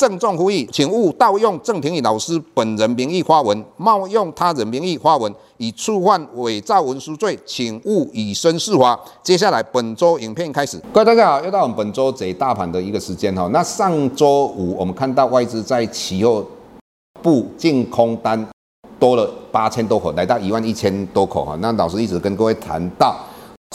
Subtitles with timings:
[0.00, 8.98] 郑重呼吁，请勿盗用郑庭宇老师本人名义发文，冒用他人名义发文，以触犯伪造文书罪，请勿以身试法。
[9.22, 13.46] 接下来本周影片开始，各位大家好，又到我们本周解大盘的一个时间哈。
[13.52, 16.42] 那上周五我们看到外资在期后
[17.20, 18.48] 部净空单
[18.98, 21.54] 多了八千多口，来到一万一千多口哈。
[21.60, 23.14] 那老师一直跟各位谈到，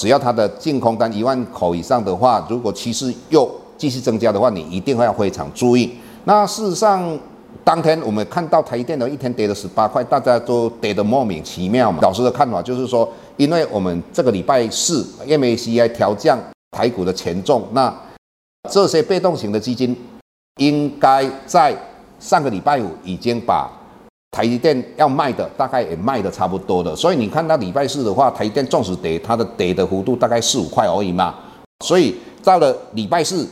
[0.02, 5.92] 只要它的净空单一万口以上的话，如果趋势又继续增加的话，你一定会要非常注意。
[6.28, 7.18] 那事实上，
[7.64, 12.00] 当天我们看到台电的一天跌了十八块，大家都跌得莫名其妙嘛。
[12.02, 16.40] 老师的看法就是说，因为我们这个礼拜四 MACI 调降
[16.72, 17.94] 台股的权重，那
[18.72, 19.96] 这些被动型的基金
[20.58, 21.78] 应该在
[22.20, 23.70] 上个礼拜五已经把
[24.32, 26.96] 台积电要卖的大概也卖得差不多了。
[26.96, 31.36] 所以你看到礼拜四的话，台积电纵使跌，它的跌的幅度大概四五块而已嘛。
[31.86, 33.48] 所以到了礼拜四，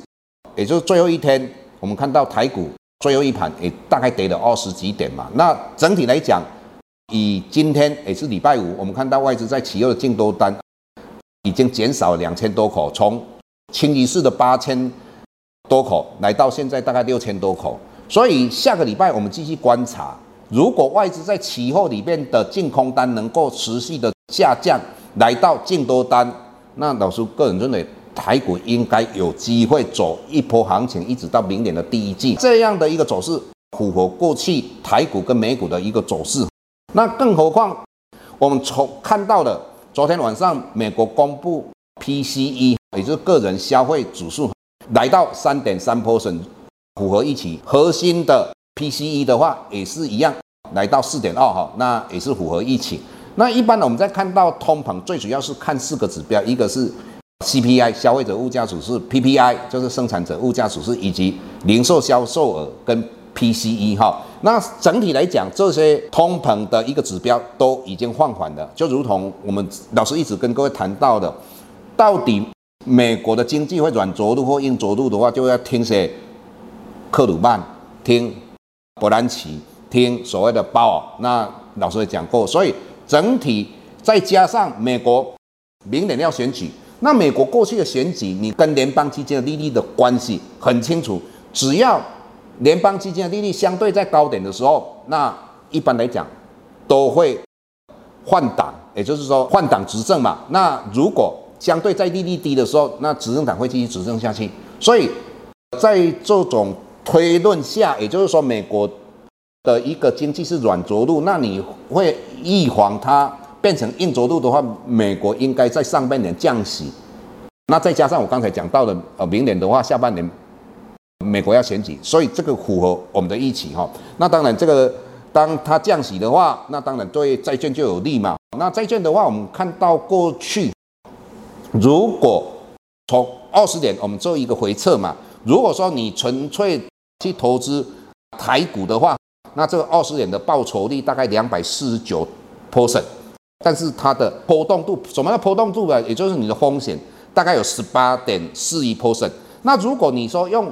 [0.55, 1.47] 也就是最后一天。
[1.83, 2.69] 我们看到台股
[3.01, 5.29] 最后一盘也大概跌了二十几点嘛。
[5.33, 6.41] 那整体来讲，
[7.11, 10.57] 以今天也是礼拜五，我们看到外资在期后的净多单
[11.41, 13.21] 已经减少两千多口，从
[13.73, 14.89] 清一色的八千
[15.67, 17.77] 多口来到现在大概六千多口。
[18.07, 20.17] 所以下个礼拜我们继续观察，
[20.47, 24.79] 如果外资在期货里面的净空单能够持续的下降，
[25.15, 26.33] 来到净多单，
[26.75, 27.85] 那老师个人认为。
[28.15, 33.39] 台股应该有机会走一波行情，一直到明年的第一季，这样的一个走势
[33.77, 36.45] 符合过去台股跟美股的一个走势。
[36.93, 37.75] 那更何况
[38.37, 39.59] 我们从看到的
[39.93, 41.65] 昨天晚上美国公布
[42.01, 44.51] PCE，也就是个人消费指数
[44.93, 46.39] 来到三点三 percent，
[46.95, 47.59] 符合预期。
[47.65, 50.33] 核心的 PCE 的话也是一样，
[50.73, 53.01] 来到四点二哈，那也是符合预期。
[53.35, 56.91] 那一般呢，我们在看到通膨，最主要是看四个指标，一个是。
[57.43, 63.03] CPI 消费者物价指数，PPI 就是生产者物价指数，以及零售销售额跟
[63.35, 64.21] PCE 哈。
[64.41, 71.33] 那整体来讲，这些通膨的一个指标都已经放缓了，就如同我们老师一直跟各位谈到的，
[71.97, 72.43] 到底
[72.85, 76.09] 美国的经济会软着陆或硬着陆的话，就要听些？
[77.11, 77.61] 克鲁曼，
[78.03, 78.33] 听
[78.95, 81.03] 伯南奇，听所谓的鲍尔。
[81.19, 82.73] 那老师也讲过，所以
[83.05, 83.69] 整体
[84.01, 85.31] 再加上美国
[85.85, 86.71] 明年要选举。
[87.03, 91.21] 那美国过去的选举，你跟联邦基金的利率的关系很清楚。
[91.51, 92.01] 只要
[92.59, 95.37] 联邦基金的利率相对在高点的时候，那
[95.69, 96.25] 一般来讲
[96.87, 97.37] 都会
[98.25, 100.39] 换党，也就是说换党执政嘛。
[100.47, 104.49] 那如果相对在利率低的时候，那执政党会继续执政下去。
[104.79, 105.11] 所以
[105.77, 108.89] 在这种推论下，也就是说美国
[109.63, 113.29] 的一个经济是软着陆，那你会预防它。
[113.63, 116.91] 变成硬着陆的话，美国应该在上半年降息，
[117.67, 120.29] 那再加上我刚才讲到的，呃，明年的话，下半年
[121.25, 123.89] 美国要选举，所以这个符合我们的预期哈。
[124.17, 124.93] 那当然，这个
[125.31, 128.35] 当它降息的话，那当然对债券就有利嘛。
[128.57, 130.73] 那债券的话，我们看到过去，
[131.71, 132.43] 如果
[133.07, 136.81] 从二十点我们做一个回测嘛，如果说你纯粹
[137.23, 137.87] 去投资
[138.37, 139.15] 台股的话，
[139.53, 142.27] 那这个二十点的报酬率大概两百四十九
[142.69, 143.03] percent。
[143.65, 146.01] 但是它的波动度，什么叫波动度呢？
[146.01, 146.99] 也就是你的风险
[147.33, 149.31] 大概有十八点四一 percent。
[149.61, 150.69] 那如果你说用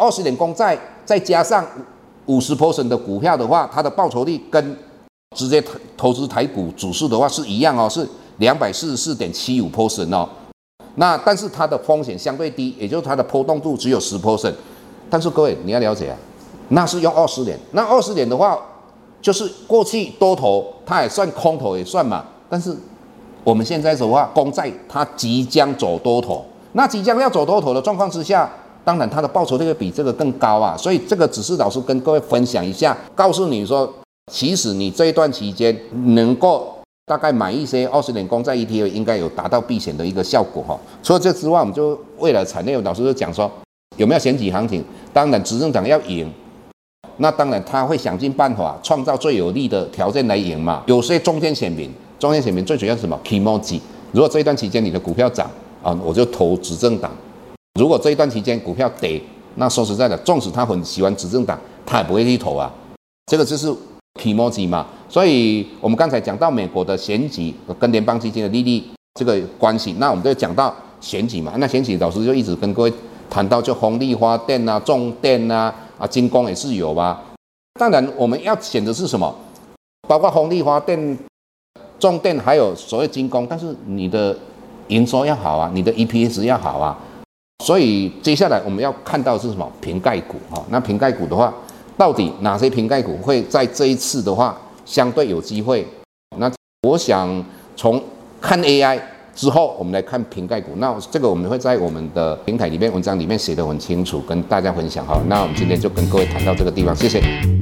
[0.00, 1.64] 二十点公债再加上
[2.26, 4.76] 五十 percent 的股票的话，它的报酬率跟
[5.36, 8.04] 直接投投资台股指数的话是一样哦，是
[8.38, 10.28] 两百四十四点七五 percent 哦。
[10.96, 14.54] 那但是它的风险相对低，也就是它的波动度只有十 percent。
[15.08, 16.18] 但是各位你要了解啊，
[16.70, 18.58] 那是用二十年，那二十年的话。
[19.22, 22.24] 就是过去多头，它也算空头也算嘛。
[22.50, 22.76] 但是
[23.44, 28.50] 我们现在的话，公债它即将走多头，那即将要走多头的状况之下，
[28.84, 30.76] 当然它的报酬率会比这个更高啊。
[30.76, 33.90] 所以这个只是老师跟各位分享一下，告诉你说，
[34.32, 35.74] 其实你这一段期间
[36.06, 36.74] 能够
[37.06, 40.76] 大概买一些二十年公债 ETF，应该有达到避险的一个效果哈。
[41.02, 43.50] 除了这之外，我们就为了产业老师就讲说，
[43.96, 44.84] 有没有选举行情？
[45.12, 46.28] 当然执政党要赢。
[47.18, 50.82] 那当然，他会想尽办法创造最有利的条件来赢嘛。
[50.86, 53.80] 有些中间选民中间选民最主要是什么？Kimoji。
[54.12, 55.50] 如果这一段期间你的股票涨
[55.82, 57.10] 啊，我就投执政党；
[57.78, 59.20] 如果这一段期间股票跌，
[59.56, 62.72] 那说实在的，纵使他很喜欢执政党，他也不会去投啊。
[63.26, 63.72] 这个就是
[64.20, 64.86] Kimoji 嘛。
[65.08, 68.82] 所以我们刚才讲到美国的选举跟联邦基金的利率
[69.18, 71.52] 这个关系，那我们就讲到选举嘛。
[71.58, 72.92] 那选举老师就一直跟各位
[73.28, 77.22] 谈到，就红利发电啊、重电啊、啊精工也是有吧。
[77.78, 79.32] 当然我们要选的是什么？
[80.08, 81.16] 包括风力发电。
[81.98, 84.36] 重电还有所谓精工，但是你的
[84.88, 86.98] 营收要好啊，你的 EPS 要好啊，
[87.64, 89.70] 所以接下来我们要看到是什么？
[89.80, 91.54] 瓶盖股哈，那瓶盖股的话，
[91.96, 95.86] 到底哪些瓶盖股会在这一次的话相对有机会？
[96.36, 96.50] 那
[96.88, 97.28] 我想
[97.76, 98.02] 从
[98.40, 99.00] 看 AI
[99.34, 100.72] 之后，我们来看瓶盖股。
[100.76, 105.20] 那这个我们会在我们的平台里面文章里面写得很清楚，跟大家分享哈。
[105.28, 107.61] 那我们今天就跟各位谈到这个地方，谢谢。